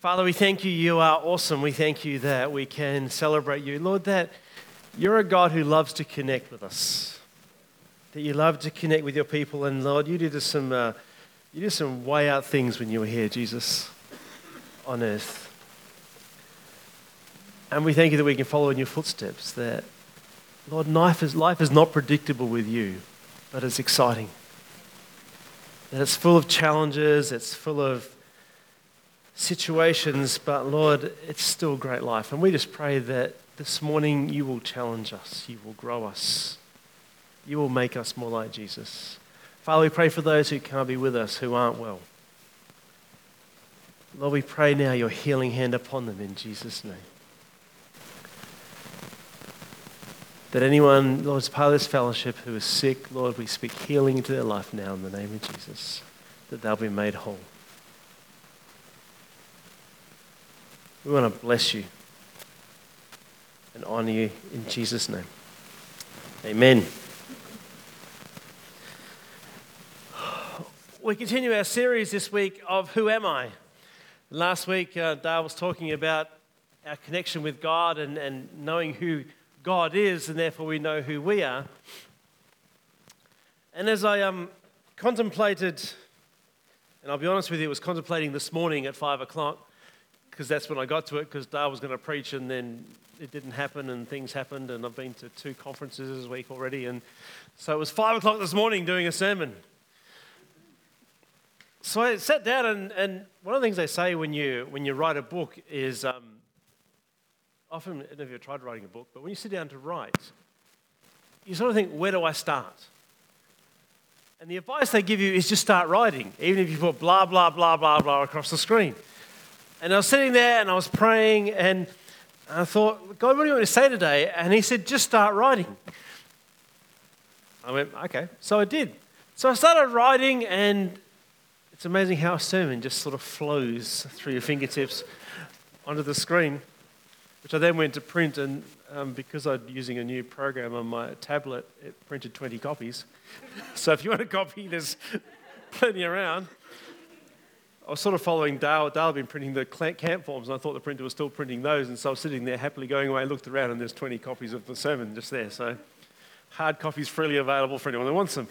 [0.00, 0.70] Father, we thank you.
[0.70, 1.60] You are awesome.
[1.60, 3.78] We thank you that we can celebrate you.
[3.78, 4.30] Lord, that
[4.96, 7.20] you're a God who loves to connect with us,
[8.12, 9.66] that you love to connect with your people.
[9.66, 10.94] And Lord, you did some, uh,
[11.52, 13.90] you did some way out things when you were here, Jesus,
[14.86, 15.52] on earth.
[17.70, 19.84] And we thank you that we can follow in your footsteps, that,
[20.70, 23.02] Lord, life is, life is not predictable with you,
[23.52, 24.30] but it's exciting.
[25.90, 28.16] That it's full of challenges, it's full of
[29.40, 32.30] situations, but Lord, it's still great life.
[32.30, 36.58] And we just pray that this morning you will challenge us, you will grow us,
[37.46, 39.18] you will make us more like Jesus.
[39.62, 42.00] Father, we pray for those who can't be with us, who aren't well.
[44.18, 46.94] Lord, we pray now your healing hand upon them in Jesus' name.
[50.50, 54.18] That anyone, Lord, as part of this fellowship who is sick, Lord, we speak healing
[54.18, 56.02] into their life now in the name of Jesus,
[56.50, 57.38] that they'll be made whole.
[61.02, 61.84] We want to bless you
[63.74, 65.24] and honor you in Jesus' name.
[66.44, 66.84] Amen.
[71.00, 73.48] We continue our series this week of Who Am I?
[74.30, 76.28] Last week, uh, Dale was talking about
[76.86, 79.24] our connection with God and, and knowing who
[79.62, 81.64] God is, and therefore we know who we are.
[83.72, 84.50] And as I um,
[84.96, 85.82] contemplated,
[87.02, 89.66] and I'll be honest with you, I was contemplating this morning at five o'clock
[90.30, 92.84] because that's when I got to it, because Dale was going to preach, and then
[93.20, 96.86] it didn't happen, and things happened, and I've been to two conferences this week already,
[96.86, 97.02] and
[97.56, 99.54] so it was five o'clock this morning doing a sermon.
[101.82, 104.84] So I sat down, and, and one of the things they say when you when
[104.84, 106.22] you write a book is um,
[107.70, 109.68] often, I don't know if you've tried writing a book, but when you sit down
[109.68, 110.16] to write,
[111.44, 112.84] you sort of think, where do I start?
[114.40, 117.26] And the advice they give you is just start writing, even if you put blah,
[117.26, 118.94] blah, blah, blah, blah across the screen.
[119.82, 121.86] And I was sitting there and I was praying and
[122.50, 124.30] I thought, God, what do you want me to say today?
[124.34, 125.76] And he said, just start writing.
[127.64, 128.28] I went, okay.
[128.40, 128.94] So I did.
[129.36, 130.98] So I started writing and
[131.72, 135.02] it's amazing how a sermon just sort of flows through your fingertips
[135.86, 136.60] onto the screen,
[137.42, 138.36] which I then went to print.
[138.36, 138.62] And
[138.92, 143.06] um, because I'm using a new program on my tablet, it printed 20 copies.
[143.74, 144.98] so if you want a copy, there's
[145.70, 146.48] plenty around.
[147.90, 148.88] I was sort of following Dale.
[148.88, 151.60] Dale had been printing the camp forms, and I thought the printer was still printing
[151.60, 151.88] those.
[151.88, 154.16] And so I was sitting there happily going away, I looked around, and there's 20
[154.18, 155.50] copies of the sermon just there.
[155.50, 155.76] So
[156.50, 158.46] hard copies freely available for anyone that wants them.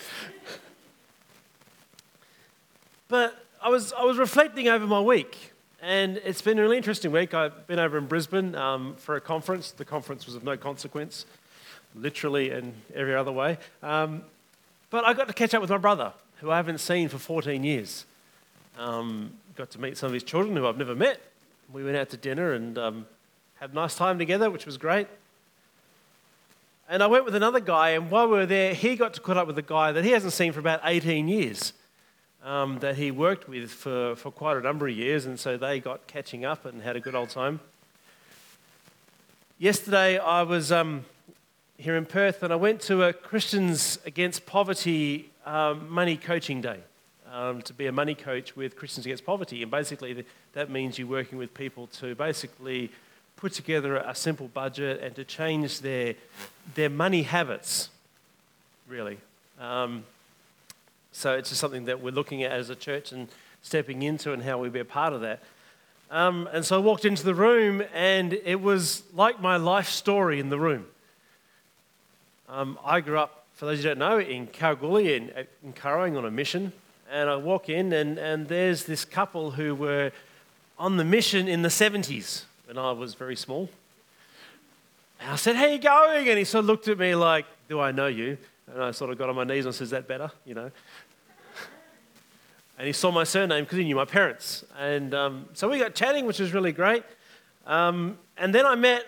[3.07, 7.13] But I was, I was reflecting over my week, and it's been a really interesting
[7.13, 7.33] week.
[7.33, 9.71] I've been over in Brisbane um, for a conference.
[9.71, 11.25] The conference was of no consequence,
[11.95, 13.57] literally and every other way.
[13.83, 14.23] Um,
[14.89, 16.11] but I got to catch up with my brother,
[16.41, 18.03] who I haven't seen for 14 years.
[18.79, 21.19] Um, got to meet some of his children who I've never met.
[21.73, 23.05] We went out to dinner and um,
[23.55, 25.07] had a nice time together, which was great.
[26.87, 29.35] And I went with another guy, and while we were there, he got to caught
[29.35, 31.73] up with a guy that he hasn't seen for about 18 years,
[32.41, 35.81] um, that he worked with for, for quite a number of years, and so they
[35.81, 37.59] got catching up and had a good old time.
[39.57, 41.03] Yesterday, I was um,
[41.77, 46.79] here in Perth, and I went to a Christians Against Poverty um, money coaching day
[47.31, 49.61] um, to be a money coach with Christians Against Poverty.
[49.61, 52.91] And basically, that means you're working with people to basically
[53.35, 56.15] put together a simple budget and to change their,
[56.75, 57.89] their money habits,
[58.87, 59.17] really.
[59.59, 60.03] Um,
[61.11, 63.27] so it's just something that we're looking at as a church and
[63.61, 65.41] stepping into and how we be a part of that.
[66.11, 70.39] Um, and so I walked into the room, and it was like my life story
[70.39, 70.87] in the room.
[72.47, 75.31] Um, I grew up, for those who don't know, in Kalgoorlie, in,
[75.63, 76.73] in Kurrawang on a mission
[77.11, 80.11] and I walk in, and, and there's this couple who were
[80.77, 83.69] on the mission in the 70s when I was very small.
[85.19, 86.27] And I said, How you going?
[86.29, 88.37] And he sort of looked at me like, Do I know you?
[88.71, 90.31] And I sort of got on my knees and said, Is that better?
[90.45, 90.71] You know.
[92.77, 94.63] and he saw my surname because he knew my parents.
[94.77, 97.03] And um, so we got chatting, which was really great.
[97.65, 99.03] Um, and then I met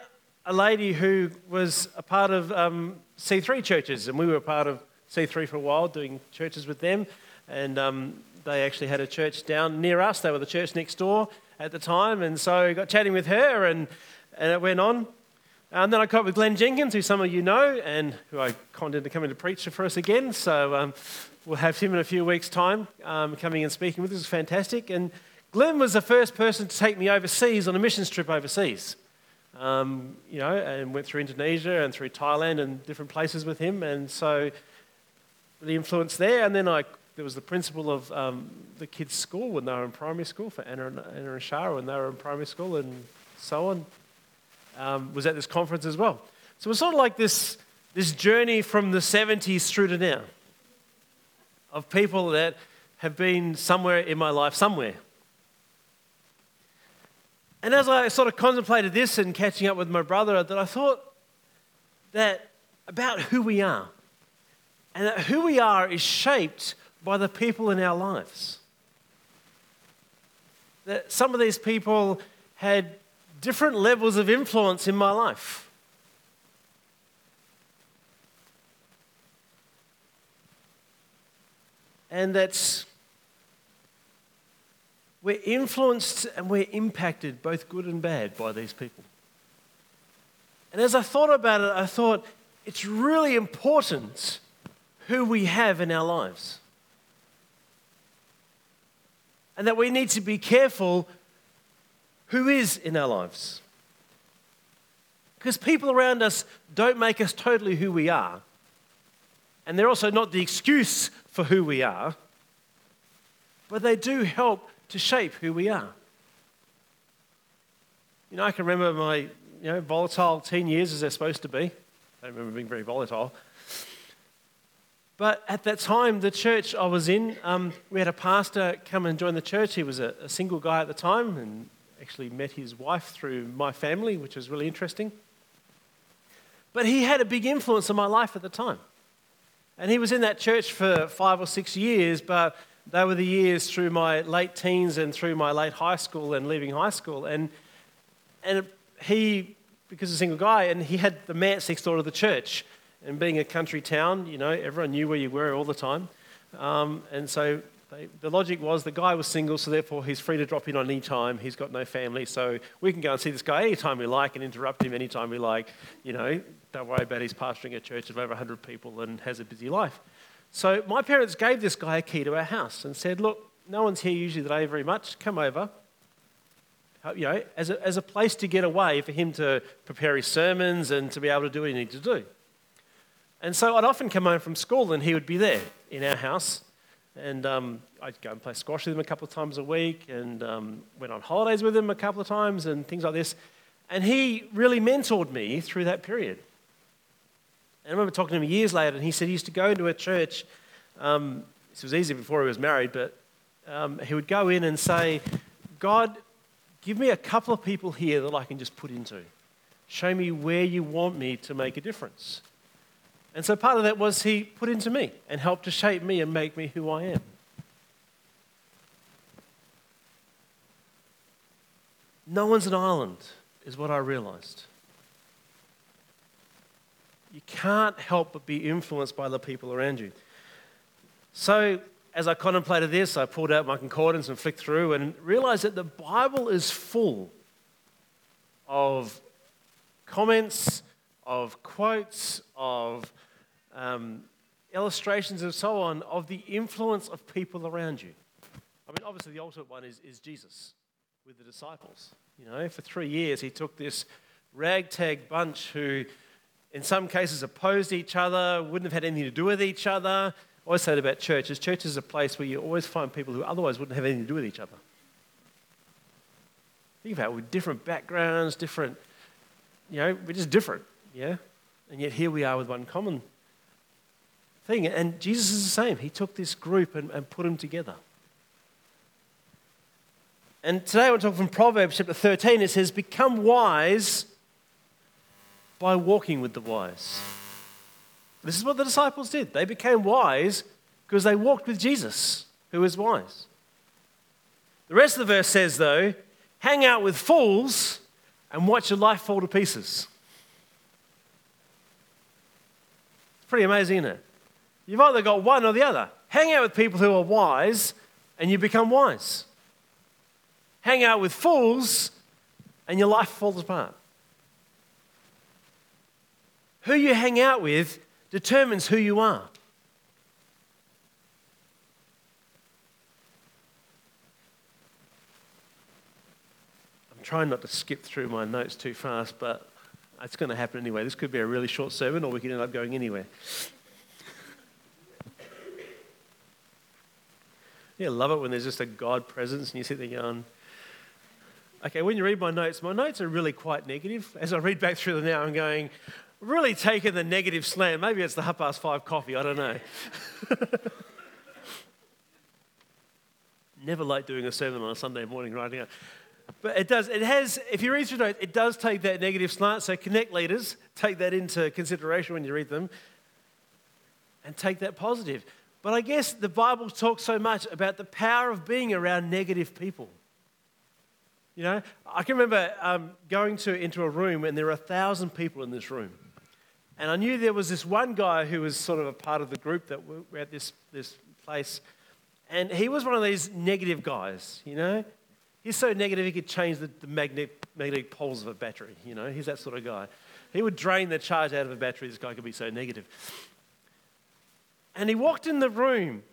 [0.46, 4.68] a lady who was a part of um, C3 churches, and we were a part
[4.68, 7.06] of C3 for a while, doing churches with them
[7.52, 8.14] and um,
[8.46, 10.22] they actually had a church down near us.
[10.22, 11.28] They were the church next door
[11.60, 13.88] at the time, and so I got chatting with her, and,
[14.38, 15.06] and it went on.
[15.74, 18.54] And then I caught with Glenn Jenkins, who some of you know, and who I
[18.74, 20.34] contacted to come in to preach for us again.
[20.34, 20.94] So um,
[21.46, 24.16] we'll have him in a few weeks' time um, coming and speaking with us.
[24.16, 24.90] It was fantastic.
[24.90, 25.12] And
[25.52, 28.98] Glenn was the first person to take me overseas on a missions trip overseas.
[29.58, 33.84] Um, you know, and went through Indonesia and through Thailand and different places with him.
[33.84, 34.52] And so
[35.62, 36.44] the influence there.
[36.44, 36.84] And then I
[37.16, 38.50] there was the principal of um,
[38.80, 41.76] the kids' school when they were in primary school for Anna and, Anna and Shara
[41.76, 43.04] when they were in primary school and
[43.38, 43.86] so on.
[44.78, 46.22] Um, was at this conference as well.
[46.60, 47.58] So it was sort of like this,
[47.94, 50.22] this journey from the 70s through to now
[51.74, 52.56] of people that
[52.98, 54.96] have been somewhere in my life, somewhere.
[57.64, 60.66] And as I sort of contemplated this and catching up with my brother, that I
[60.66, 61.02] thought
[62.12, 62.50] that
[62.88, 63.90] about who we are.
[64.94, 68.60] And that who we are is shaped by the people in our lives.
[70.86, 72.22] That some of these people
[72.56, 72.96] had
[73.40, 75.70] different levels of influence in my life.
[82.10, 82.86] And that's
[85.24, 89.04] we're influenced and we're impacted, both good and bad, by these people.
[90.74, 92.26] And as I thought about it, I thought
[92.66, 94.40] it's really important
[95.08, 96.61] who we have in our lives.
[99.62, 101.08] And that we need to be careful
[102.30, 103.62] who is in our lives.
[105.38, 108.42] Because people around us don't make us totally who we are.
[109.68, 112.16] And they're also not the excuse for who we are.
[113.70, 115.90] But they do help to shape who we are.
[118.32, 119.30] You know, I can remember my you
[119.62, 121.66] know, volatile teen years as they're supposed to be.
[121.66, 121.70] I
[122.24, 123.32] don't remember being very volatile.
[125.22, 129.06] But at that time, the church I was in, um, we had a pastor come
[129.06, 129.76] and join the church.
[129.76, 131.70] He was a, a, single guy at the time and
[132.02, 135.12] actually met his wife through my family, which was really interesting.
[136.74, 138.80] But he had a big influence on my life at the time.
[139.78, 142.56] And he was in that church for five or six years, but
[142.92, 146.48] they were the years through my late teens and through my late high school and
[146.48, 147.28] leaving high school.
[147.28, 147.50] And,
[148.44, 148.66] and
[149.04, 149.56] he,
[149.88, 152.66] because he's a single guy, and he had the manse next door to the church.
[153.06, 156.10] And being a country town, you know, everyone knew where you were all the time.
[156.58, 160.38] Um, and so they, the logic was the guy was single, so therefore he's free
[160.38, 161.38] to drop in on any time.
[161.38, 164.36] He's got no family, so we can go and see this guy anytime we like
[164.36, 165.68] and interrupt him anytime we like.
[166.04, 169.40] You know, don't worry about he's pastoring a church of over 100 people and has
[169.40, 170.00] a busy life.
[170.52, 173.84] So my parents gave this guy a key to our house and said, Look, no
[173.84, 175.20] one's here usually today very much.
[175.20, 175.70] Come over.
[177.16, 180.28] You know, as a, as a place to get away for him to prepare his
[180.28, 182.26] sermons and to be able to do what he needed to do.
[183.42, 186.16] And so I'd often come home from school and he would be there in our
[186.16, 186.62] house.
[187.16, 190.06] And um, I'd go and play squash with him a couple of times a week
[190.08, 193.36] and um, went on holidays with him a couple of times and things like this.
[193.90, 196.40] And he really mentored me through that period.
[197.84, 199.72] And I remember talking to him years later, and he said he used to go
[199.72, 200.46] into a church.
[201.00, 203.18] Um, this was easy before he was married, but
[203.68, 205.20] um, he would go in and say,
[205.80, 206.16] God,
[206.82, 209.24] give me a couple of people here that I can just put into.
[209.88, 212.42] Show me where you want me to make a difference.
[213.34, 216.20] And so part of that was he put into me and helped to shape me
[216.22, 217.22] and make me who I am.
[222.28, 223.18] No one's an island,
[223.66, 224.64] is what I realized
[227.34, 230.12] you can't help but be influenced by the people around you.
[231.34, 231.80] So,
[232.14, 235.76] as I contemplated this, I pulled out my concordance and flicked through and realized that
[235.76, 237.32] the Bible is full
[238.68, 239.22] of
[240.06, 240.84] comments,
[241.26, 243.12] of quotes, of
[243.76, 244.24] um,
[244.74, 248.14] illustrations, and so on of the influence of people around you.
[248.88, 250.74] I mean, obviously, the ultimate one is, is Jesus
[251.26, 252.12] with the disciples.
[252.38, 254.06] You know, for three years, he took this
[254.54, 256.06] ragtag bunch who
[256.74, 260.34] in some cases opposed each other, wouldn't have had anything to do with each other.
[260.36, 263.44] I always say about churches church is a place where you always find people who
[263.44, 264.78] otherwise wouldn't have anything to do with each other.
[267.04, 268.96] Think about it, with different backgrounds, different,
[269.90, 271.38] you know, we're just different, yeah?
[271.90, 273.22] And yet here we are with one common
[274.66, 274.88] thing.
[274.88, 275.98] And Jesus is the same.
[275.98, 277.96] He took this group and, and put them together.
[280.64, 282.62] And today I want to talk from Proverbs chapter 13.
[282.62, 284.26] It says, Become wise
[285.80, 287.20] by walking with the wise.
[288.44, 289.54] This is what the disciples did.
[289.54, 290.64] They became wise
[291.08, 293.46] because they walked with Jesus, who is wise.
[294.88, 296.14] The rest of the verse says, though,
[296.60, 298.00] hang out with fools
[298.52, 300.08] and watch your life fall to pieces.
[303.40, 304.26] It's pretty amazing, isn't it?
[304.86, 306.10] You've either got one or the other.
[306.28, 307.94] Hang out with people who are wise
[308.40, 309.46] and you become wise.
[310.82, 312.12] Hang out with fools
[312.88, 313.94] and your life falls apart.
[316.82, 318.00] Who you hang out with
[318.32, 319.44] determines who you are.
[327.12, 329.70] I'm trying not to skip through my notes too fast, but
[330.24, 331.04] it's going to happen anyway.
[331.04, 333.28] This could be a really short sermon, or we could end up going anywhere.
[338.02, 340.44] Yeah, love it when there's just a God presence and you sit there going,
[341.86, 344.36] okay, when you read my notes, my notes are really quite negative.
[344.40, 345.92] As I read back through them now, I'm going,
[346.40, 348.02] really taking the negative slant.
[348.02, 349.78] Maybe it's the half past five coffee, I don't know.
[353.86, 355.90] Never like doing a sermon on a Sunday morning writing out.
[356.64, 359.52] But it does, it has, if you read through notes, it does take that negative
[359.52, 359.84] slant.
[359.84, 362.90] So connect leaders, take that into consideration when you read them
[364.44, 365.46] and take that positive.
[365.82, 369.74] But I guess the Bible talks so much about the power of being around negative
[369.74, 370.10] people.
[371.56, 374.78] You know, I can remember um, going to, into a room and there were a
[374.78, 376.12] thousand people in this room.
[376.98, 379.50] And I knew there was this one guy who was sort of a part of
[379.50, 381.82] the group that were at this, this place.
[382.50, 385.04] And he was one of these negative guys, you know.
[385.64, 389.16] He's so negative he could change the, the magnetic, magnetic poles of a battery, you
[389.16, 389.32] know.
[389.32, 390.08] He's that sort of guy.
[390.54, 392.08] He would drain the charge out of a battery.
[392.08, 393.08] This guy could be so negative.
[394.96, 396.24] And he walked in the room,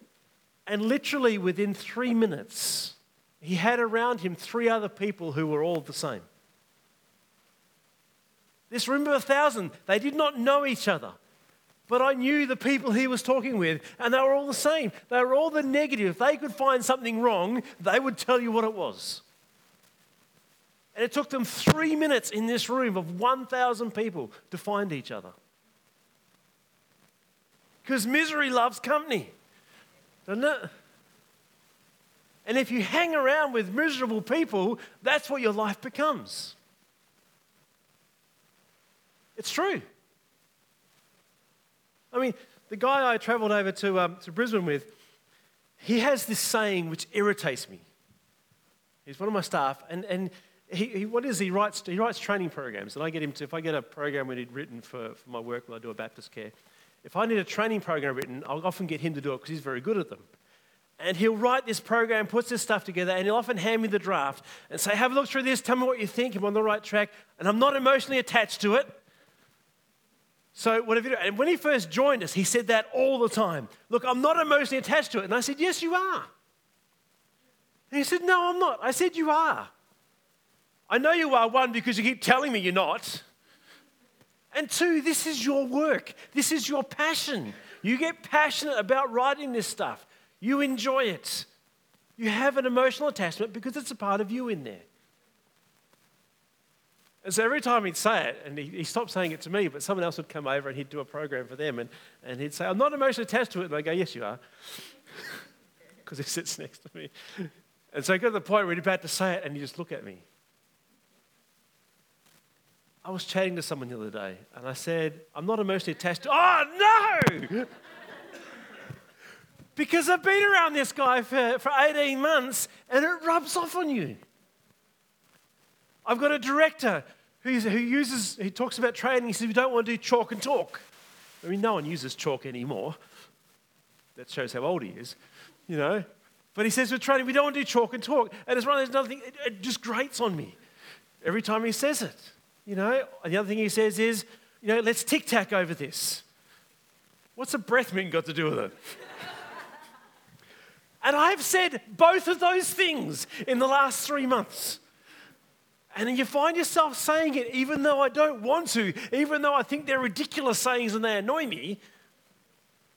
[0.66, 2.94] and literally within three minutes,
[3.40, 6.22] he had around him three other people who were all the same.
[8.70, 11.12] This room of a thousand, they did not know each other.
[11.86, 14.92] But I knew the people he was talking with, and they were all the same.
[15.08, 16.10] They were all the negative.
[16.10, 19.22] If they could find something wrong, they would tell you what it was.
[20.94, 25.10] And it took them three minutes in this room of 1,000 people to find each
[25.10, 25.30] other.
[27.88, 29.30] Because misery loves company,
[30.26, 30.58] doesn't it?
[32.46, 36.54] And if you hang around with miserable people, that's what your life becomes.
[39.38, 39.80] It's true.
[42.12, 42.34] I mean,
[42.68, 44.84] the guy I traveled over to, um, to Brisbane with,
[45.78, 47.80] he has this saying which irritates me.
[49.06, 50.28] He's one of my staff, and, and
[50.70, 51.82] he, he, what is he writes?
[51.86, 53.44] He writes training programs, and I get him to.
[53.44, 55.88] If I get a program when he'd written for, for my work when I do
[55.88, 56.52] a Baptist care,
[57.08, 59.48] if I need a training program written, I'll often get him to do it because
[59.48, 60.24] he's very good at them.
[60.98, 63.98] And he'll write this program, puts this stuff together, and he'll often hand me the
[63.98, 66.52] draft and say, Have a look through this, tell me what you think, I'm on
[66.52, 68.86] the right track, and I'm not emotionally attached to it.
[70.52, 71.22] So, whatever you do.
[71.22, 73.70] And when he first joined us, he said that all the time.
[73.88, 75.24] Look, I'm not emotionally attached to it.
[75.24, 76.24] And I said, Yes, you are.
[77.90, 78.80] And he said, No, I'm not.
[78.82, 79.66] I said, You are.
[80.90, 83.22] I know you are, one, because you keep telling me you're not.
[84.54, 87.52] And two, this is your work, this is your passion.
[87.82, 90.06] You get passionate about writing this stuff,
[90.40, 91.44] you enjoy it.
[92.16, 94.82] You have an emotional attachment because it's a part of you in there.
[97.24, 99.68] And so every time he'd say it, and he, he, stopped saying it to me,
[99.68, 101.90] but someone else would come over and he'd do a program for them, and,
[102.24, 103.66] and he'd say, I'm not emotionally attached to it.
[103.66, 104.38] And I go, Yes, you are.
[105.98, 107.10] Because he sits next to me.
[107.92, 109.60] And so I got to the point where he'd about to say it, and he
[109.60, 110.22] just look at me.
[113.08, 116.24] I was chatting to someone the other day, and I said, I'm not emotionally attached
[116.24, 116.28] to.
[116.30, 117.64] Oh, no!
[119.74, 123.88] because I've been around this guy for, for 18 months, and it rubs off on
[123.88, 124.18] you.
[126.04, 127.02] I've got a director
[127.40, 129.28] who uses, he talks about training.
[129.28, 130.78] He says, we don't want to do chalk and talk.
[131.42, 132.94] I mean, no one uses chalk anymore.
[134.16, 135.16] That shows how old he is,
[135.66, 136.04] you know.
[136.52, 138.34] But he says, with training, we don't want to do chalk and talk.
[138.46, 140.58] And it's one of those another thing, it, it just grates on me
[141.24, 142.32] every time he says it,
[142.68, 143.02] you know.
[143.24, 144.26] And the other thing he says is,
[144.60, 146.22] you know, let's tic tac over this.
[147.34, 148.72] What's a breath mint got to do with it?
[151.02, 154.80] and I've said both of those things in the last three months.
[155.96, 159.62] And you find yourself saying it even though I don't want to, even though I
[159.62, 161.80] think they're ridiculous sayings and they annoy me.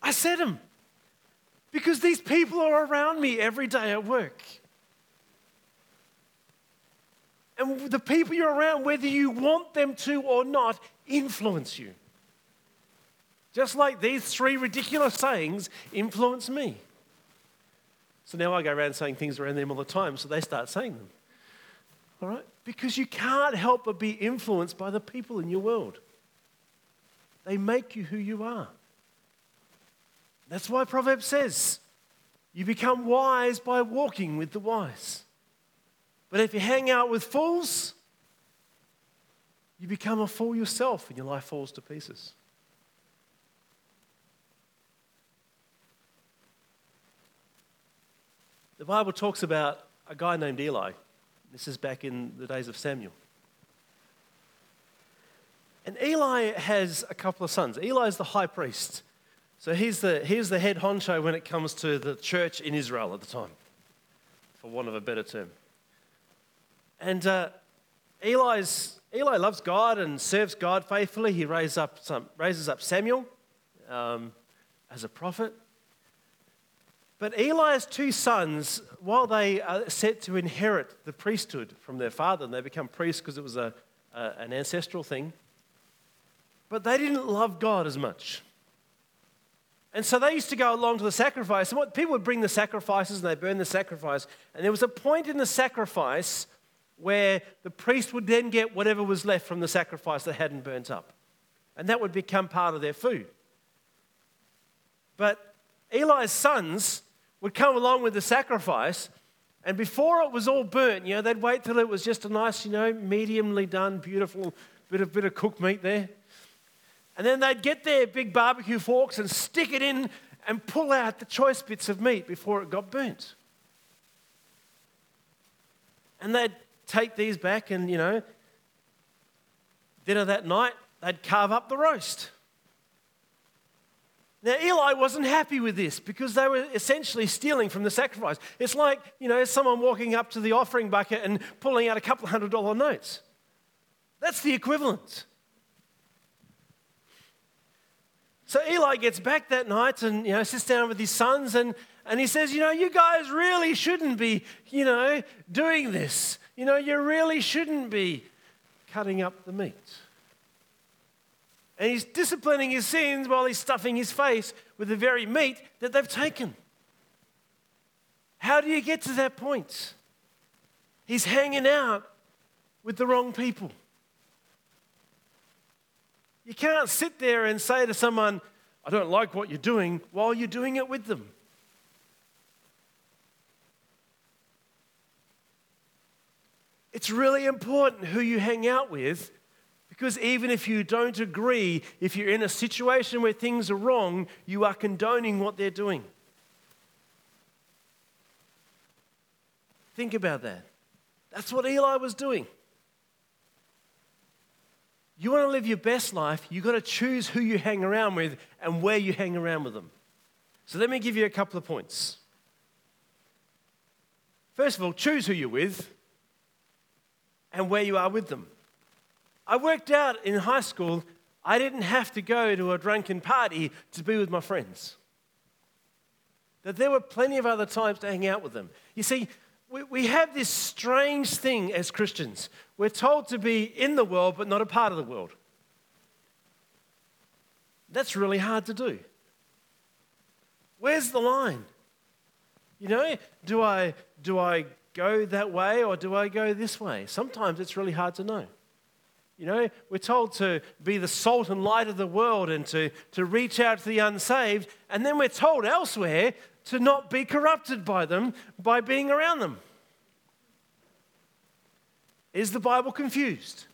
[0.02, 0.60] I said them
[1.72, 4.44] because these people are around me every day at work.
[7.62, 11.94] And the people you're around, whether you want them to or not, influence you.
[13.54, 16.78] Just like these three ridiculous sayings influence me.
[18.26, 20.70] So now I go around saying things around them all the time, so they start
[20.70, 21.10] saying them.
[22.20, 22.46] All right?
[22.64, 26.00] Because you can't help but be influenced by the people in your world.
[27.46, 28.70] They make you who you are.
[30.50, 31.80] That's why Proverbs says,
[32.54, 35.26] you become wise by walking with the wise.
[36.32, 37.94] But if you hang out with fools,
[39.80, 42.34] you become a fool yourself and your life falls to pieces.
[48.78, 50.94] The Bible talks about a guy named Eli.
[51.52, 53.12] This is back in the days of Samuel.
[55.86, 57.78] And Eli has a couple of sons.
[57.78, 59.04] Eli is the high priest.
[59.60, 63.14] So he's the, he's the head honcho when it comes to the church in Israel
[63.14, 63.52] at the time,
[64.60, 65.52] for want of a better term.
[67.02, 67.50] And uh,
[68.24, 71.34] Eli's, Eli loves God and serves God faithfully.
[71.34, 73.26] He raises up, some, raises up Samuel
[73.90, 74.32] um,
[74.92, 75.54] as a prophet.
[77.18, 82.46] But Eli's two sons, while they are set to inherit the priesthood from their father,
[82.46, 83.74] and they become priests because it was a,
[84.14, 85.34] a, an ancestral thing,
[86.70, 88.44] but they didn't love God as much.
[89.94, 92.42] And so they used to go along to the sacrifice, and what people would bring
[92.42, 94.26] the sacrifices and they burn the sacrifice.
[94.56, 96.48] And there was a point in the sacrifice
[97.02, 100.92] where the priest would then get whatever was left from the sacrifice that hadn't burnt
[100.92, 101.14] up.
[101.76, 103.28] And that would become part of their food.
[105.18, 105.56] But
[105.92, 107.04] Eli's sons
[107.42, 109.10] would come along with the sacrifice,
[109.64, 112.30] and before it was all burnt, you know, they'd wait till it was just a
[112.30, 114.54] nice, you know, mediumly done, beautiful
[114.90, 116.10] bit of, bit of cooked meat there.
[117.18, 120.10] And then they'd get their big barbecue forks and stick it in
[120.48, 123.36] and pull out the choice bits of meat before it got burnt.
[126.20, 126.56] And they'd
[126.92, 128.22] take these back and, you know,
[130.06, 132.30] dinner that night, they'd carve up the roast.
[134.44, 138.38] Now, Eli wasn't happy with this because they were essentially stealing from the sacrifice.
[138.58, 142.02] It's like, you know, someone walking up to the offering bucket and pulling out a
[142.02, 143.22] couple hundred dollar notes.
[144.20, 145.26] That's the equivalent.
[148.46, 151.76] So Eli gets back that night and, you know, sits down with his sons and,
[152.06, 155.22] and he says, you know, you guys really shouldn't be, you know,
[155.52, 156.40] doing this.
[156.62, 158.24] You know, you really shouldn't be
[158.94, 159.74] cutting up the meat.
[161.80, 165.92] And he's disciplining his sins while he's stuffing his face with the very meat that
[165.92, 166.54] they've taken.
[168.38, 169.96] How do you get to that point?
[171.06, 172.08] He's hanging out
[172.84, 173.72] with the wrong people.
[176.46, 178.40] You can't sit there and say to someone,
[178.86, 181.28] I don't like what you're doing, while you're doing it with them.
[187.02, 189.32] It's really important who you hang out with
[189.90, 194.28] because even if you don't agree, if you're in a situation where things are wrong,
[194.46, 196.04] you are condoning what they're doing.
[199.96, 200.64] Think about that.
[201.32, 202.46] That's what Eli was doing.
[205.18, 208.14] You want to live your best life, you've got to choose who you hang around
[208.14, 209.90] with and where you hang around with them.
[210.68, 212.18] So let me give you a couple of points.
[214.54, 215.92] First of all, choose who you're with
[217.54, 218.48] and where you are with them.
[219.48, 221.04] I worked out in high school,
[221.44, 224.98] I didn't have to go to a drunken party to be with my friends.
[226.64, 228.70] That there were plenty of other times to hang out with them.
[228.96, 229.28] You see,
[229.70, 232.50] we, we have this strange thing as Christians.
[232.78, 235.32] We're told to be in the world, but not a part of the world.
[237.90, 239.00] That's really hard to do.
[240.80, 241.66] Where's the line?
[242.80, 247.06] You know, do I, do I go that way or do I go this way?
[247.08, 248.46] Sometimes it's really hard to know.
[249.38, 252.92] You know, we're told to be the salt and light of the world and to,
[253.14, 257.84] to reach out to the unsaved, and then we're told elsewhere to not be corrupted
[257.84, 259.58] by them by being around them.
[262.34, 263.66] Is the Bible confused?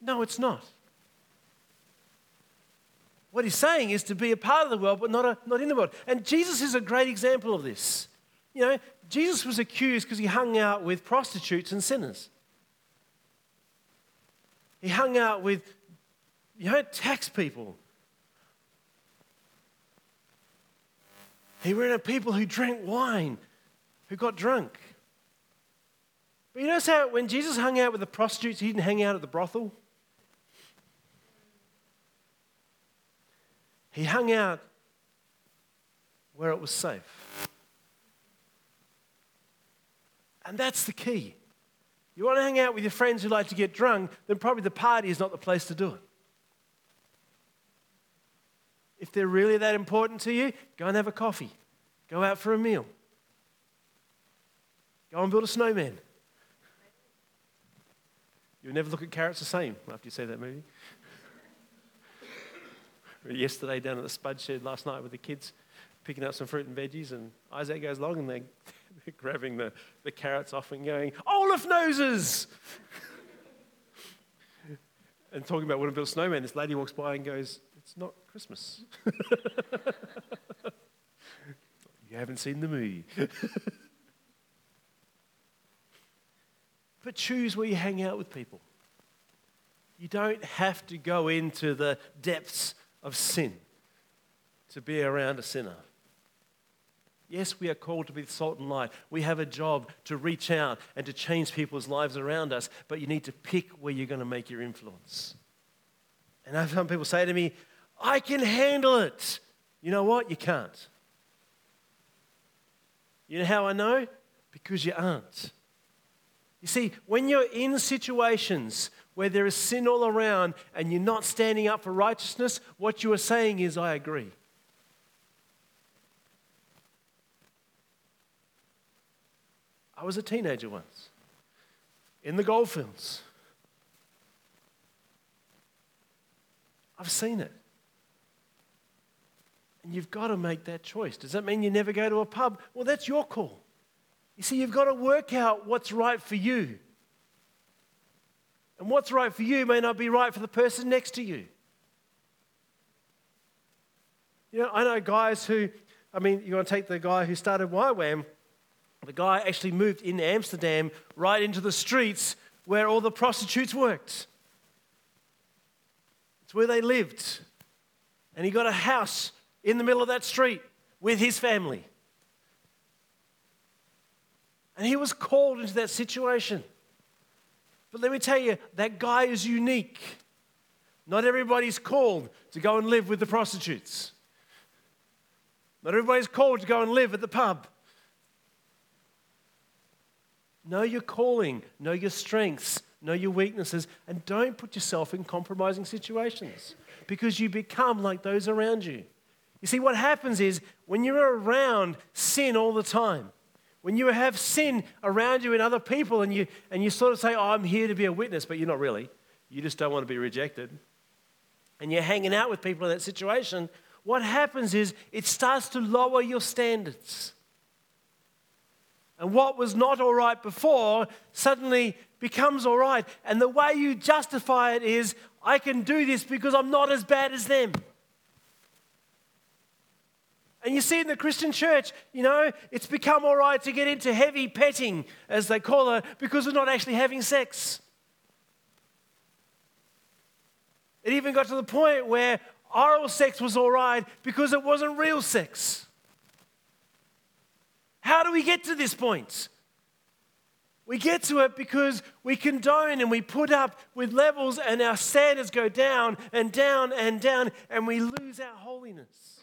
[0.00, 0.64] No, it's not.
[3.30, 5.60] What he's saying is to be a part of the world, but not, a, not
[5.60, 5.94] in the world.
[6.06, 8.08] And Jesus is a great example of this.
[8.54, 12.28] You know, Jesus was accused because he hung out with prostitutes and sinners.
[14.80, 15.74] He hung out with,
[16.58, 17.76] you know, tax people.
[21.62, 23.38] He ran into people who drank wine,
[24.08, 24.78] who got drunk.
[26.52, 29.14] But you notice how when Jesus hung out with the prostitutes, he didn't hang out
[29.14, 29.72] at the brothel?
[33.92, 34.60] He hung out
[36.34, 37.48] where it was safe.
[40.44, 41.36] And that's the key.
[42.14, 44.62] You want to hang out with your friends who like to get drunk, then probably
[44.62, 46.00] the party is not the place to do it.
[48.98, 51.50] If they're really that important to you, go and have a coffee.
[52.08, 52.86] Go out for a meal.
[55.10, 55.98] Go and build a snowman.
[58.62, 60.62] You'll never look at carrots the same after you see that movie.
[63.30, 65.52] Yesterday down at the spud shed last night with the kids
[66.04, 68.42] picking up some fruit and veggies, and Isaac goes along and they
[69.16, 69.72] grabbing the,
[70.04, 72.46] the carrots off and going, Olaf noses!
[75.32, 77.96] and talking about what to build a snowman, this lady walks by and goes, It's
[77.96, 78.84] not Christmas.
[82.10, 83.04] you haven't seen the movie.
[87.02, 88.60] but choose where you hang out with people.
[89.98, 93.54] You don't have to go into the depths of sin
[94.70, 95.76] to be around a sinner.
[97.32, 98.92] Yes, we are called to be salt and light.
[99.08, 103.00] We have a job to reach out and to change people's lives around us, but
[103.00, 105.34] you need to pick where you're going to make your influence.
[106.44, 107.54] And I've some people say to me,
[107.98, 109.40] I can handle it.
[109.80, 110.28] You know what?
[110.28, 110.88] You can't.
[113.28, 114.06] You know how I know?
[114.50, 115.52] Because you aren't.
[116.60, 121.24] You see, when you're in situations where there is sin all around and you're not
[121.24, 124.32] standing up for righteousness, what you are saying is, I agree.
[130.02, 131.10] I was a teenager once
[132.24, 133.22] in the goldfields.
[136.98, 137.52] I've seen it.
[139.84, 141.16] And you've got to make that choice.
[141.16, 142.58] Does that mean you never go to a pub?
[142.74, 143.62] Well, that's your call.
[144.36, 146.80] You see, you've got to work out what's right for you.
[148.80, 151.46] And what's right for you may not be right for the person next to you.
[154.50, 155.68] You know, I know guys who,
[156.12, 158.24] I mean, you want to take the guy who started YWAM,
[159.04, 164.26] the guy actually moved in Amsterdam right into the streets where all the prostitutes worked.
[166.44, 167.40] It's where they lived.
[168.36, 169.32] And he got a house
[169.64, 170.62] in the middle of that street
[171.00, 171.84] with his family.
[174.76, 176.62] And he was called into that situation.
[177.90, 180.00] But let me tell you, that guy is unique.
[181.06, 184.12] Not everybody's called to go and live with the prostitutes.
[185.82, 187.66] Not everybody's called to go and live at the pub.
[190.64, 195.84] Know your calling, know your strengths, know your weaknesses, and don't put yourself in compromising
[195.84, 199.04] situations because you become like those around you.
[199.60, 203.30] You see, what happens is when you're around sin all the time,
[203.82, 207.18] when you have sin around you and other people, and you, and you sort of
[207.18, 209.10] say, Oh, I'm here to be a witness, but you're not really.
[209.48, 210.70] You just don't want to be rejected.
[211.80, 213.68] And you're hanging out with people in that situation,
[214.04, 217.34] what happens is it starts to lower your standards.
[219.22, 223.06] And what was not all right before suddenly becomes all right.
[223.24, 227.04] And the way you justify it is, I can do this because I'm not as
[227.04, 227.70] bad as them.
[230.64, 233.86] And you see in the Christian church, you know, it's become all right to get
[233.86, 237.80] into heavy petting, as they call it, because we're not actually having sex.
[241.04, 242.40] It even got to the point where
[242.74, 245.86] oral sex was all right because it wasn't real sex.
[248.02, 249.48] How do we get to this point?
[250.84, 254.96] We get to it because we condone and we put up with levels, and our
[254.96, 259.40] standards go down and down and down, and we lose our holiness.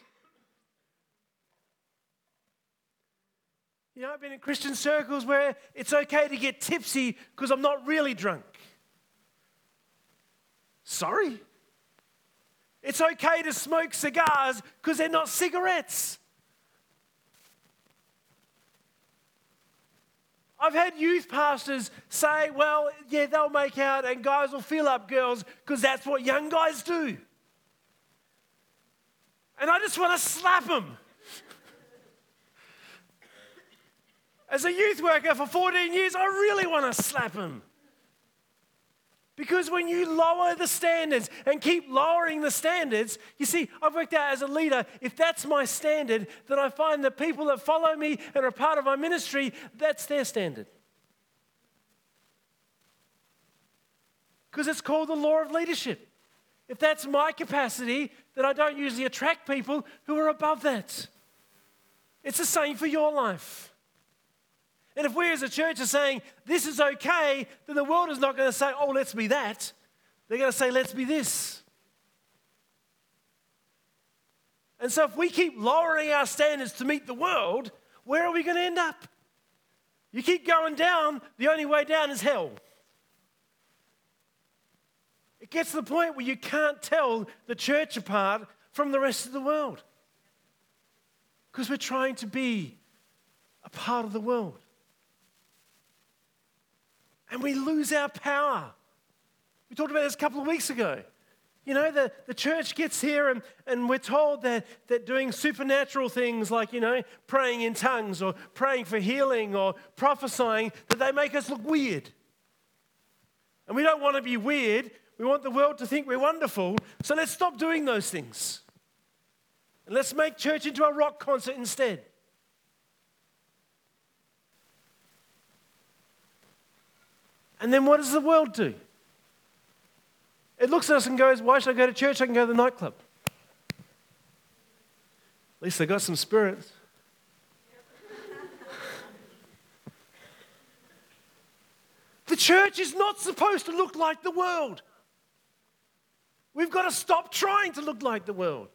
[3.96, 7.62] You know, I've been in Christian circles where it's okay to get tipsy because I'm
[7.62, 8.44] not really drunk.
[10.84, 11.40] Sorry.
[12.82, 16.18] It's okay to smoke cigars because they're not cigarettes.
[20.60, 25.08] I've had youth pastors say, well, yeah, they'll make out and guys will fill up
[25.08, 27.16] girls because that's what young guys do.
[29.58, 30.98] And I just want to slap them.
[34.50, 37.62] As a youth worker for 14 years, I really want to slap him.
[39.40, 44.12] Because when you lower the standards and keep lowering the standards, you see, I've worked
[44.12, 47.96] out as a leader, if that's my standard, then I find the people that follow
[47.96, 50.66] me and are part of my ministry, that's their standard.
[54.50, 56.06] Because it's called the law of leadership.
[56.68, 61.06] If that's my capacity, then I don't usually attract people who are above that.
[62.22, 63.69] It's the same for your life.
[65.00, 68.18] And if we as a church are saying this is okay, then the world is
[68.18, 69.72] not going to say, oh, let's be that.
[70.28, 71.62] They're going to say, let's be this.
[74.78, 77.72] And so if we keep lowering our standards to meet the world,
[78.04, 79.08] where are we going to end up?
[80.12, 82.50] You keep going down, the only way down is hell.
[85.40, 89.24] It gets to the point where you can't tell the church apart from the rest
[89.24, 89.82] of the world
[91.50, 92.76] because we're trying to be
[93.64, 94.59] a part of the world
[97.30, 98.72] and we lose our power.
[99.68, 101.02] We talked about this a couple of weeks ago.
[101.64, 106.08] You know, the, the church gets here and, and we're told that, that doing supernatural
[106.08, 111.12] things like, you know, praying in tongues or praying for healing or prophesying, that they
[111.12, 112.10] make us look weird.
[113.68, 114.90] And we don't want to be weird.
[115.18, 116.76] We want the world to think we're wonderful.
[117.02, 118.62] So let's stop doing those things.
[119.86, 122.02] And let's make church into a rock concert instead.
[127.60, 128.74] And then what does the world do?
[130.58, 132.20] It looks at us and goes, Why should I go to church?
[132.20, 132.94] I can go to the nightclub.
[133.70, 133.76] At
[135.62, 136.72] least they got some spirits.
[142.26, 144.82] the church is not supposed to look like the world.
[146.54, 148.68] We've got to stop trying to look like the world.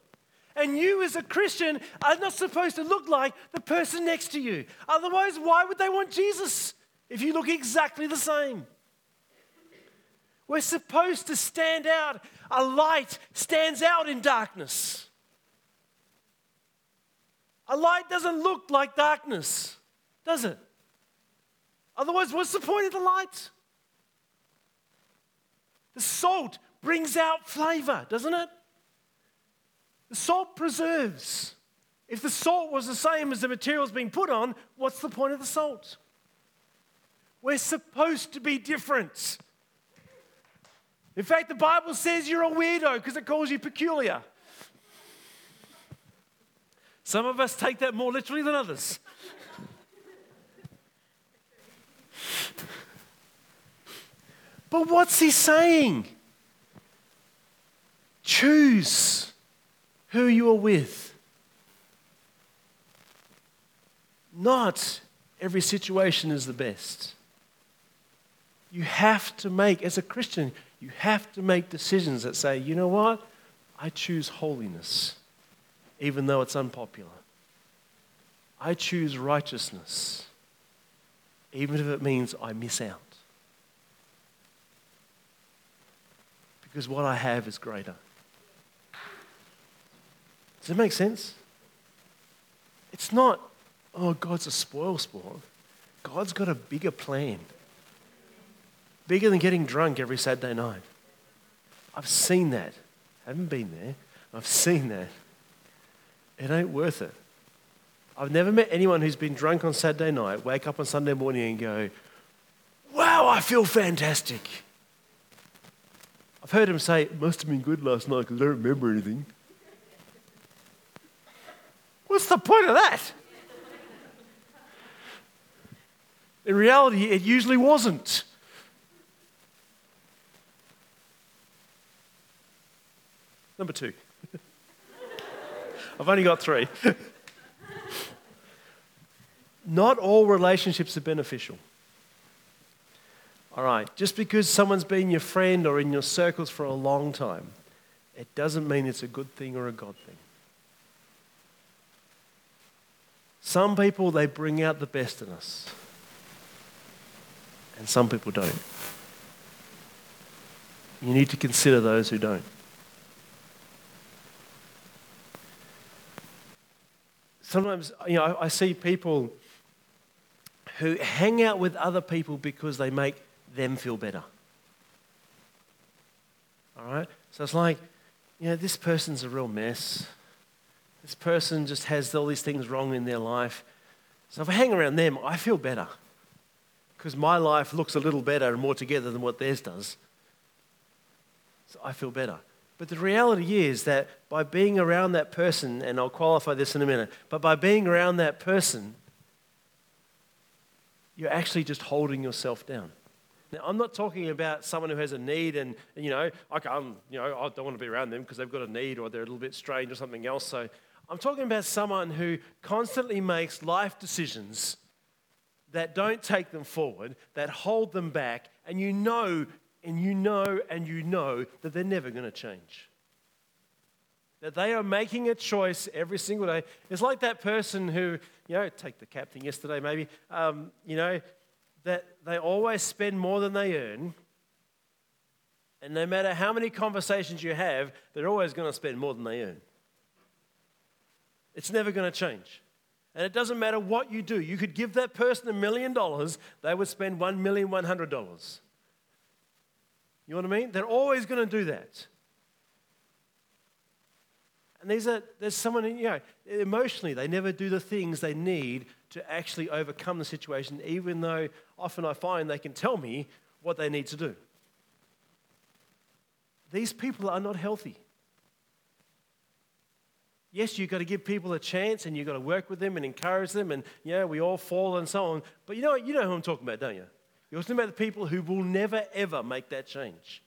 [0.54, 4.40] And you, as a Christian, are not supposed to look like the person next to
[4.40, 4.64] you.
[4.88, 6.72] Otherwise, why would they want Jesus
[7.10, 8.66] if you look exactly the same?
[10.48, 12.22] We're supposed to stand out.
[12.50, 15.08] A light stands out in darkness.
[17.68, 19.76] A light doesn't look like darkness,
[20.24, 20.58] does it?
[21.96, 23.50] Otherwise, what's the point of the light?
[25.94, 28.48] The salt brings out flavor, doesn't it?
[30.10, 31.54] The salt preserves.
[32.06, 35.32] If the salt was the same as the materials being put on, what's the point
[35.32, 35.96] of the salt?
[37.42, 39.38] We're supposed to be different.
[41.16, 44.20] In fact, the Bible says you're a weirdo because it calls you peculiar.
[47.04, 48.98] Some of us take that more literally than others.
[54.68, 56.06] but what's he saying?
[58.22, 59.32] Choose
[60.08, 61.14] who you are with.
[64.36, 65.00] Not
[65.40, 67.14] every situation is the best.
[68.70, 72.74] You have to make, as a Christian, you have to make decisions that say, you
[72.74, 73.26] know what?
[73.78, 75.16] I choose holiness,
[76.00, 77.10] even though it's unpopular.
[78.60, 80.26] I choose righteousness,
[81.52, 83.00] even if it means I miss out.
[86.62, 87.94] Because what I have is greater.
[90.60, 91.34] Does it make sense?
[92.92, 93.40] It's not,
[93.94, 95.40] oh, God's a spoil sport.
[96.02, 97.38] God's got a bigger plan
[99.06, 100.82] bigger than getting drunk every Saturday night.
[101.94, 102.72] I've seen that.
[103.26, 103.94] Haven't been there.
[104.34, 105.08] I've seen that.
[106.38, 107.14] It ain't worth it.
[108.18, 111.50] I've never met anyone who's been drunk on Saturday night, wake up on Sunday morning
[111.50, 111.90] and go,
[112.94, 114.40] Wow, I feel fantastic.
[116.42, 118.90] I've heard him say, It must have been good last night because I don't remember
[118.90, 119.26] anything.
[122.06, 123.00] What's the point of that?
[126.46, 128.22] In reality, it usually wasn't.
[133.58, 133.92] Number two.
[136.00, 136.68] I've only got three.
[139.66, 141.58] Not all relationships are beneficial.
[143.56, 147.12] All right, just because someone's been your friend or in your circles for a long
[147.12, 147.48] time,
[148.14, 150.16] it doesn't mean it's a good thing or a God thing.
[153.40, 155.66] Some people, they bring out the best in us,
[157.78, 158.58] and some people don't.
[161.00, 162.42] You need to consider those who don't.
[167.46, 169.32] Sometimes, you know, I see people
[170.78, 173.16] who hang out with other people because they make
[173.54, 174.22] them feel better.
[176.78, 177.08] All right?
[177.30, 177.78] So it's like,
[178.40, 180.06] you know, this person's a real mess.
[181.02, 183.64] This person just has all these things wrong in their life.
[184.28, 185.86] So if I hang around them, I feel better
[186.98, 189.96] because my life looks a little better and more together than what theirs does.
[191.68, 192.38] So I feel better.
[192.78, 196.82] But the reality is that by being around that person, and I'll qualify this in
[196.82, 198.94] a minute, but by being around that person,
[201.14, 202.92] you're actually just holding yourself down.
[203.52, 206.76] Now, I'm not talking about someone who has a need and, you know, okay, I'm,
[206.76, 208.98] um, you know, I don't want to be around them because they've got a need
[208.98, 210.44] or they're a little bit strange or something else.
[210.44, 210.68] So
[211.08, 214.76] I'm talking about someone who constantly makes life decisions
[215.72, 219.46] that don't take them forward, that hold them back, and you know
[219.86, 222.90] and you know and you know that they're never going to change.
[224.42, 226.62] That they are making a choice every single day.
[226.90, 228.18] It's like that person who,
[228.48, 231.20] you know, take the captain yesterday maybe, um, you know,
[231.84, 234.12] that they always spend more than they earn.
[235.80, 239.24] And no matter how many conversations you have, they're always going to spend more than
[239.24, 239.60] they earn.
[241.54, 242.60] It's never going to change.
[243.14, 244.40] And it doesn't matter what you do.
[244.40, 248.10] You could give that person a million dollars, they would spend one million one hundred
[248.10, 248.60] dollars.
[250.26, 250.72] You know what I mean?
[250.72, 252.06] They're always going to do that.
[254.80, 258.86] And there's, a, there's someone, you know, emotionally, they never do the things they need
[259.10, 263.26] to actually overcome the situation, even though often I find they can tell me
[263.62, 264.36] what they need to do.
[266.70, 267.96] These people are not healthy.
[270.52, 272.96] Yes, you've got to give people a chance and you've got to work with them
[272.96, 275.42] and encourage them, and yeah, we all fall and so on.
[275.66, 277.06] But you know, you know who I'm talking about, don't you?
[277.50, 280.42] You're talking about the people who will never, ever make that change.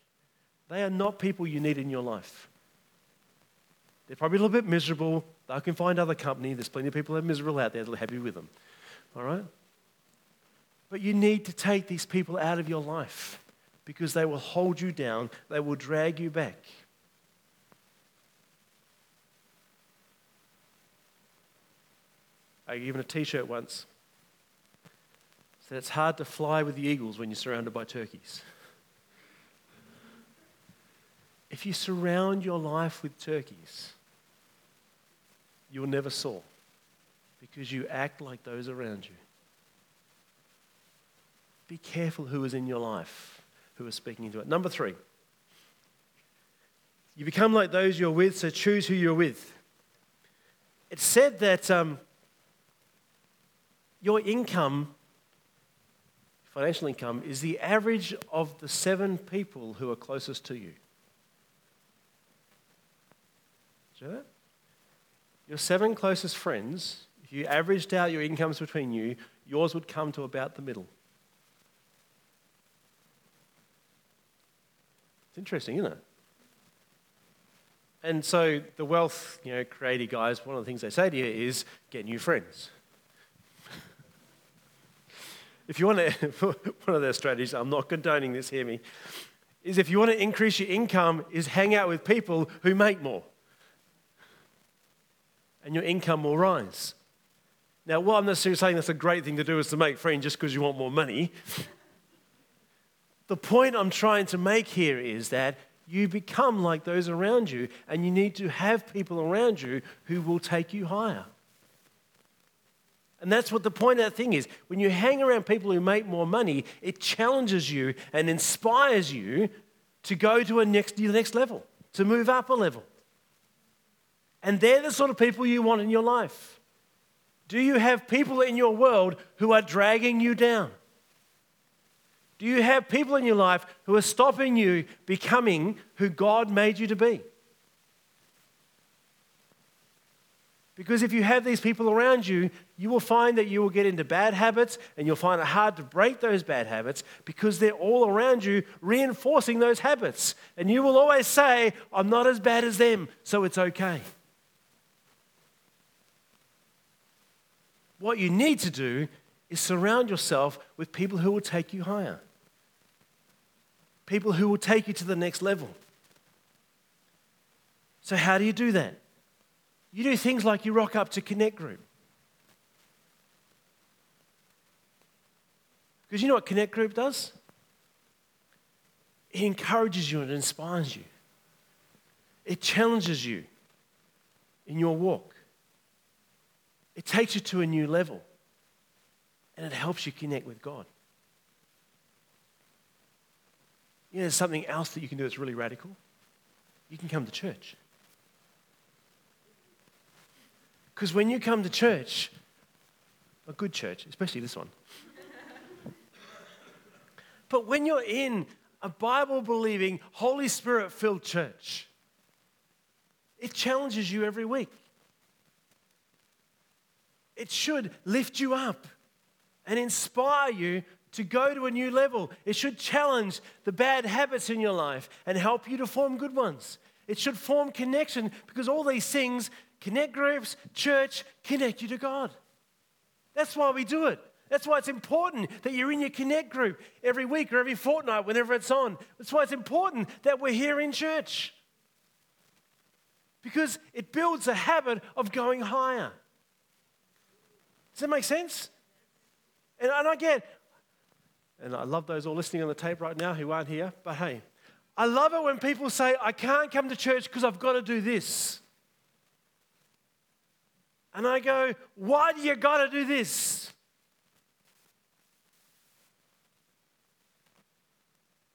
[0.69, 2.49] They are not people you need in your life.
[4.07, 5.23] They're probably a little bit miserable.
[5.47, 6.53] They can find other company.
[6.53, 8.49] There's plenty of people that are miserable out there that are happy with them.
[9.15, 9.45] All right?
[10.89, 13.39] But you need to take these people out of your life
[13.85, 16.63] because they will hold you down, they will drag you back.
[22.67, 23.87] I him a t shirt once.
[25.69, 28.41] Said it's hard to fly with the eagles when you're surrounded by turkeys.
[31.51, 33.93] If you surround your life with turkeys,
[35.71, 36.41] you'll never soar
[37.39, 39.15] because you act like those around you.
[41.67, 43.43] Be careful who is in your life,
[43.75, 44.47] who is speaking into it.
[44.47, 44.95] Number three,
[47.15, 49.53] you become like those you're with, so choose who you're with.
[50.89, 51.99] It's said that um,
[54.01, 54.95] your income,
[56.59, 60.73] financial income, is the average of the seven people who are closest to you.
[63.97, 64.25] Do you know that?
[65.47, 69.15] Your seven closest friends, if you averaged out your incomes between you,
[69.47, 70.85] yours would come to about the middle.
[75.29, 76.03] It's interesting, isn't it?
[78.03, 81.15] And so the wealth, you know, creative guys, one of the things they say to
[81.15, 82.69] you is get new friends.
[85.69, 86.27] If you want to,
[86.85, 88.79] one of their strategies, I'm not condoning this, hear me,
[89.63, 93.01] is if you want to increase your income, is hang out with people who make
[93.01, 93.23] more.
[95.63, 96.95] And your income will rise.
[97.85, 100.23] Now, what I'm necessarily saying that's a great thing to do is to make friends
[100.23, 101.31] just because you want more money.
[103.27, 105.55] the point I'm trying to make here is that
[105.87, 110.21] you become like those around you, and you need to have people around you who
[110.21, 111.25] will take you higher.
[113.21, 114.47] And that's what the point of that thing is.
[114.67, 119.49] When you hang around people who make more money, it challenges you and inspires you
[120.03, 122.83] to go to a next, the next level, to move up a level.
[124.41, 126.61] And they're the sort of people you want in your life.
[127.49, 130.71] Do you have people in your world who are dragging you down?
[132.37, 136.79] Do you have people in your life who are stopping you becoming who God made
[136.79, 137.21] you to be?
[140.79, 143.85] Because if you have these people around you, you will find that you will get
[143.85, 147.73] into bad habits and you'll find it hard to break those bad habits because they're
[147.73, 150.35] all around you reinforcing those habits.
[150.55, 153.99] And you will always say, I'm not as bad as them, so it's okay.
[157.99, 159.09] What you need to do
[159.49, 162.21] is surround yourself with people who will take you higher
[164.05, 165.69] people who will take you to the next level.
[168.01, 168.95] So, how do you do that?
[169.91, 171.79] You do things like you rock up to Connect Group.
[176.07, 177.33] Because you know what Connect Group does?
[179.31, 181.03] It encourages you and it inspires you.
[182.45, 183.43] It challenges you
[184.65, 185.35] in your walk.
[186.95, 188.21] It takes you to a new level.
[189.55, 190.85] And it helps you connect with God.
[194.11, 195.91] You know, there's something else that you can do that's really radical.
[196.89, 197.75] You can come to church.
[200.99, 202.29] Because when you come to church,
[203.47, 204.67] a good church, especially this one,
[207.47, 208.45] but when you're in
[208.81, 211.87] a Bible believing, Holy Spirit filled church,
[213.37, 214.67] it challenges you every week.
[217.37, 218.85] It should lift you up
[219.65, 220.83] and inspire you
[221.13, 222.29] to go to a new level.
[222.43, 226.35] It should challenge the bad habits in your life and help you to form good
[226.35, 226.77] ones.
[227.07, 229.49] It should form connection because all these things,
[229.81, 232.31] connect groups, church, connect you to God.
[233.35, 234.19] That's why we do it.
[234.49, 238.25] That's why it's important that you're in your connect group every week or every fortnight,
[238.25, 238.97] whenever it's on.
[239.17, 241.53] That's why it's important that we're here in church.
[243.41, 246.11] Because it builds a habit of going higher.
[247.93, 248.69] Does that make sense?
[249.79, 250.45] And, and I get,
[251.61, 254.15] and I love those all listening on the tape right now who aren't here, but
[254.15, 254.41] hey,
[254.97, 257.81] I love it when people say, I can't come to church because I've got to
[257.81, 258.59] do this.
[261.19, 263.73] And I go, why do you got to do this?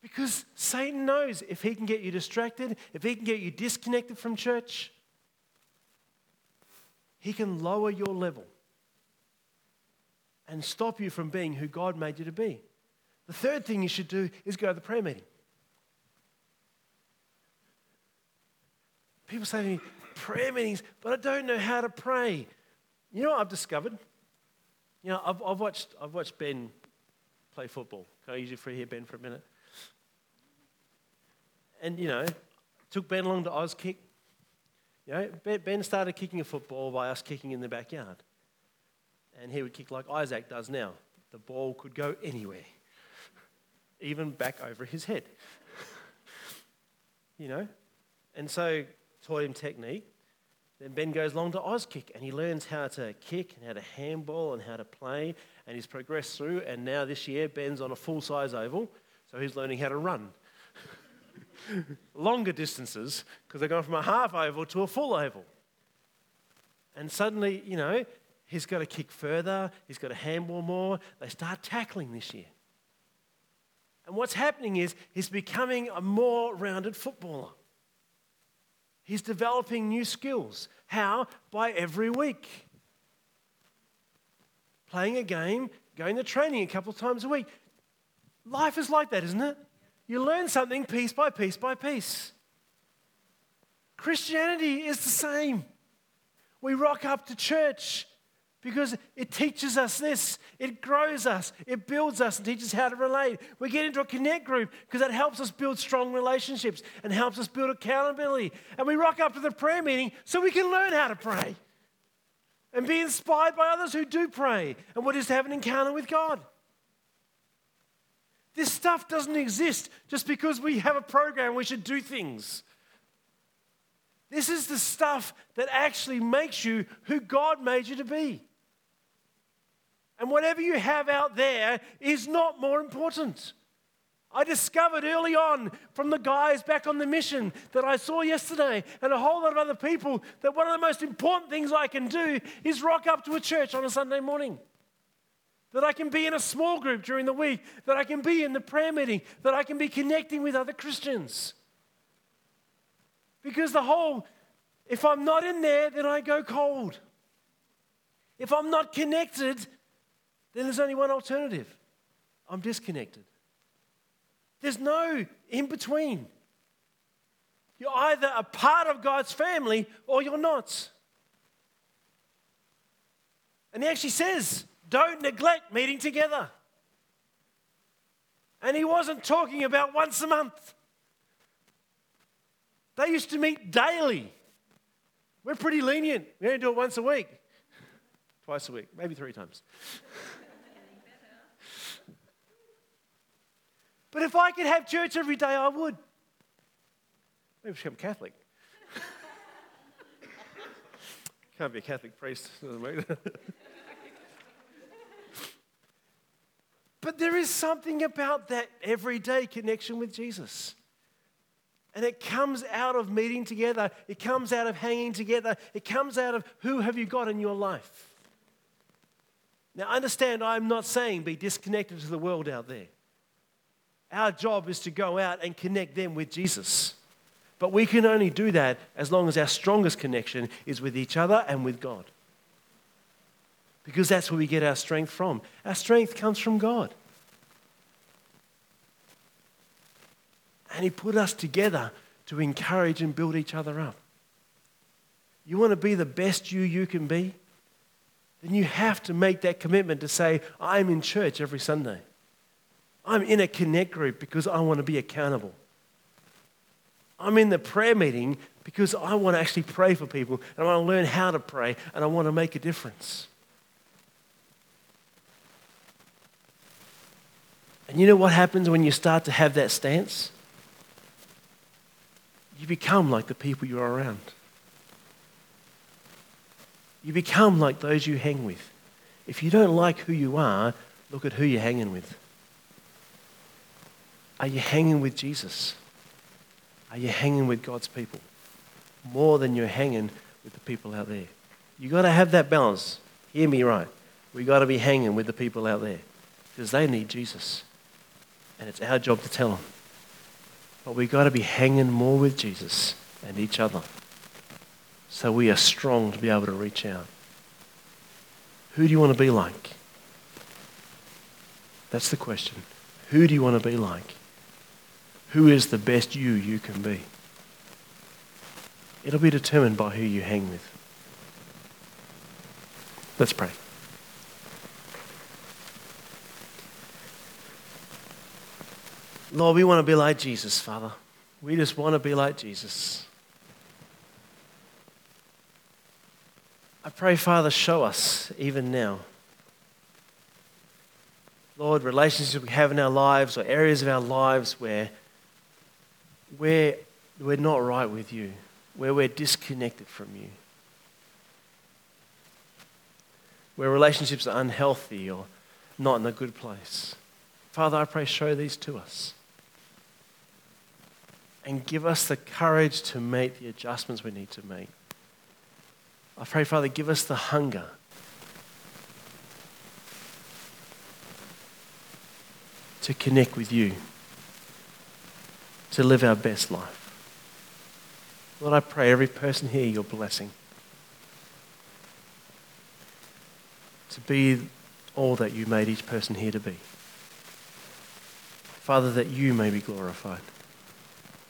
[0.00, 4.16] Because Satan knows if he can get you distracted, if he can get you disconnected
[4.16, 4.94] from church,
[7.18, 8.46] he can lower your level
[10.48, 12.62] and stop you from being who God made you to be.
[13.26, 15.20] The third thing you should do is go to the prayer meeting.
[19.28, 19.80] People say to me,
[20.24, 22.46] prayer meetings, but I don't know how to pray.
[23.12, 23.92] You know what I've discovered?
[25.02, 26.70] You know, I've, I've, watched, I've watched Ben
[27.54, 28.06] play football.
[28.24, 29.42] Can I use you for here, Ben, for a minute?
[31.82, 32.24] And, you know,
[32.90, 33.96] took Ben along to Auskick.
[35.06, 38.16] You know, Ben started kicking a football by us kicking in the backyard.
[39.42, 40.92] And he would kick like Isaac does now.
[41.32, 42.64] The ball could go anywhere
[44.00, 45.24] even back over his head.
[47.38, 47.68] you know?
[48.34, 48.84] And so
[49.22, 50.13] taught him technique.
[50.80, 53.80] Then Ben goes along to Auskick and he learns how to kick and how to
[53.80, 55.34] handball and how to play.
[55.66, 56.62] And he's progressed through.
[56.62, 58.90] And now this year, Ben's on a full size oval.
[59.30, 60.30] So he's learning how to run.
[62.14, 65.44] Longer distances because they're going from a half oval to a full oval.
[66.96, 68.04] And suddenly, you know,
[68.46, 71.00] he's got to kick further, he's got to handball more.
[71.20, 72.46] They start tackling this year.
[74.06, 77.48] And what's happening is he's becoming a more rounded footballer.
[79.04, 80.68] He's developing new skills.
[80.86, 81.28] How?
[81.50, 82.48] By every week.
[84.90, 87.46] Playing a game, going to training a couple of times a week.
[88.46, 89.56] Life is like that, isn't it?
[90.06, 92.32] You learn something piece by piece by piece.
[93.96, 95.64] Christianity is the same.
[96.60, 98.06] We rock up to church
[98.64, 100.38] because it teaches us this.
[100.58, 103.38] It grows us, it builds us, and teaches how to relate.
[103.58, 107.38] We get into a connect group because that helps us build strong relationships and helps
[107.38, 108.52] us build accountability.
[108.78, 111.54] And we rock up to the prayer meeting so we can learn how to pray
[112.72, 115.92] and be inspired by others who do pray and what is to have an encounter
[115.92, 116.40] with God.
[118.54, 122.62] This stuff doesn't exist just because we have a program, we should do things.
[124.30, 128.42] This is the stuff that actually makes you who God made you to be.
[130.18, 133.52] And whatever you have out there is not more important.
[134.34, 138.82] I discovered early on from the guys back on the mission that I saw yesterday
[139.00, 141.86] and a whole lot of other people that one of the most important things I
[141.86, 144.58] can do is rock up to a church on a Sunday morning.
[145.72, 148.42] That I can be in a small group during the week, that I can be
[148.42, 151.54] in the prayer meeting, that I can be connecting with other Christians.
[153.42, 154.26] Because the whole,
[154.86, 156.98] if I'm not in there, then I go cold.
[158.38, 159.66] If I'm not connected,
[160.54, 161.76] then there's only one alternative
[162.48, 163.24] I'm disconnected.
[164.60, 166.26] There's no in between.
[167.78, 170.90] You're either a part of God's family or you're not.
[173.72, 176.48] And he actually says, don't neglect meeting together.
[178.62, 180.74] And he wasn't talking about once a month.
[182.96, 184.32] They used to meet daily.
[185.42, 186.26] We're pretty lenient.
[186.40, 187.28] We only do it once a week,
[188.44, 189.62] twice a week, maybe three times.
[194.14, 195.96] But if I could have church every day, I would.
[197.64, 198.32] Maybe become Catholic.
[201.58, 202.48] Can't be a Catholic priest.
[207.00, 210.76] but there is something about that everyday connection with Jesus.
[211.92, 213.90] And it comes out of meeting together.
[214.06, 215.56] It comes out of hanging together.
[215.74, 218.10] It comes out of who have you got in your life.
[219.74, 222.86] Now, understand, I'm not saying be disconnected to the world out there.
[224.12, 226.94] Our job is to go out and connect them with Jesus.
[227.58, 231.16] But we can only do that as long as our strongest connection is with each
[231.16, 232.04] other and with God.
[233.84, 235.42] Because that's where we get our strength from.
[235.64, 236.92] Our strength comes from God.
[240.74, 241.92] And He put us together
[242.26, 243.96] to encourage and build each other up.
[245.46, 247.34] You want to be the best you you can be?
[248.42, 252.00] Then you have to make that commitment to say, I'm in church every Sunday.
[253.04, 255.52] I'm in a connect group because I want to be accountable.
[257.18, 260.74] I'm in the prayer meeting because I want to actually pray for people and I
[260.74, 263.28] want to learn how to pray and I want to make a difference.
[267.88, 270.30] And you know what happens when you start to have that stance?
[272.58, 274.20] You become like the people you're around.
[277.02, 278.70] You become like those you hang with.
[279.26, 280.72] If you don't like who you are,
[281.10, 282.16] look at who you're hanging with.
[284.40, 285.74] Are you hanging with Jesus?
[286.90, 288.20] Are you hanging with God's people?
[289.12, 290.10] More than you're hanging
[290.42, 291.26] with the people out there.
[291.78, 292.98] You've got to have that balance.
[293.32, 293.88] Hear me right.
[294.32, 295.98] We've got to be hanging with the people out there
[296.50, 297.62] because they need Jesus.
[298.58, 299.64] And it's our job to tell them.
[300.84, 302.94] But we've got to be hanging more with Jesus
[303.26, 303.82] and each other
[305.14, 307.06] so we are strong to be able to reach out.
[308.72, 309.70] Who do you want to be like?
[311.90, 312.62] That's the question.
[313.10, 314.16] Who do you want to be like?
[315.34, 317.00] Who is the best you you can be.
[319.04, 320.62] It'll be determined by who you hang with.
[323.18, 323.50] Let's pray.
[329.32, 330.92] Lord, we want to be like Jesus, Father.
[331.42, 333.04] We just want to be like Jesus.
[336.84, 339.00] I pray, Father, show us even now.
[341.58, 344.90] Lord, relationships we have in our lives or areas of our lives where
[346.38, 346.76] where
[347.20, 348.32] we're not right with you,
[348.76, 350.28] where we're disconnected from you,
[353.56, 355.26] where relationships are unhealthy or
[355.78, 356.96] not in a good place.
[357.52, 359.14] Father, I pray, show these to us.
[361.46, 364.68] And give us the courage to make the adjustments we need to make.
[366.16, 367.66] I pray, Father, give us the hunger.
[372.82, 373.72] To connect with you
[375.74, 376.80] to live our best life.
[378.40, 380.30] Lord, I pray every person here your blessing.
[383.90, 384.46] To be
[384.94, 386.56] all that you made each person here to be.
[388.60, 390.20] Father, that you may be glorified,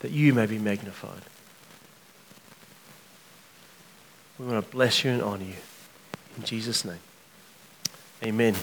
[0.00, 1.22] that you may be magnified.
[4.38, 5.56] We want to bless you and honor you.
[6.36, 6.98] In Jesus' name.
[8.22, 8.54] Amen.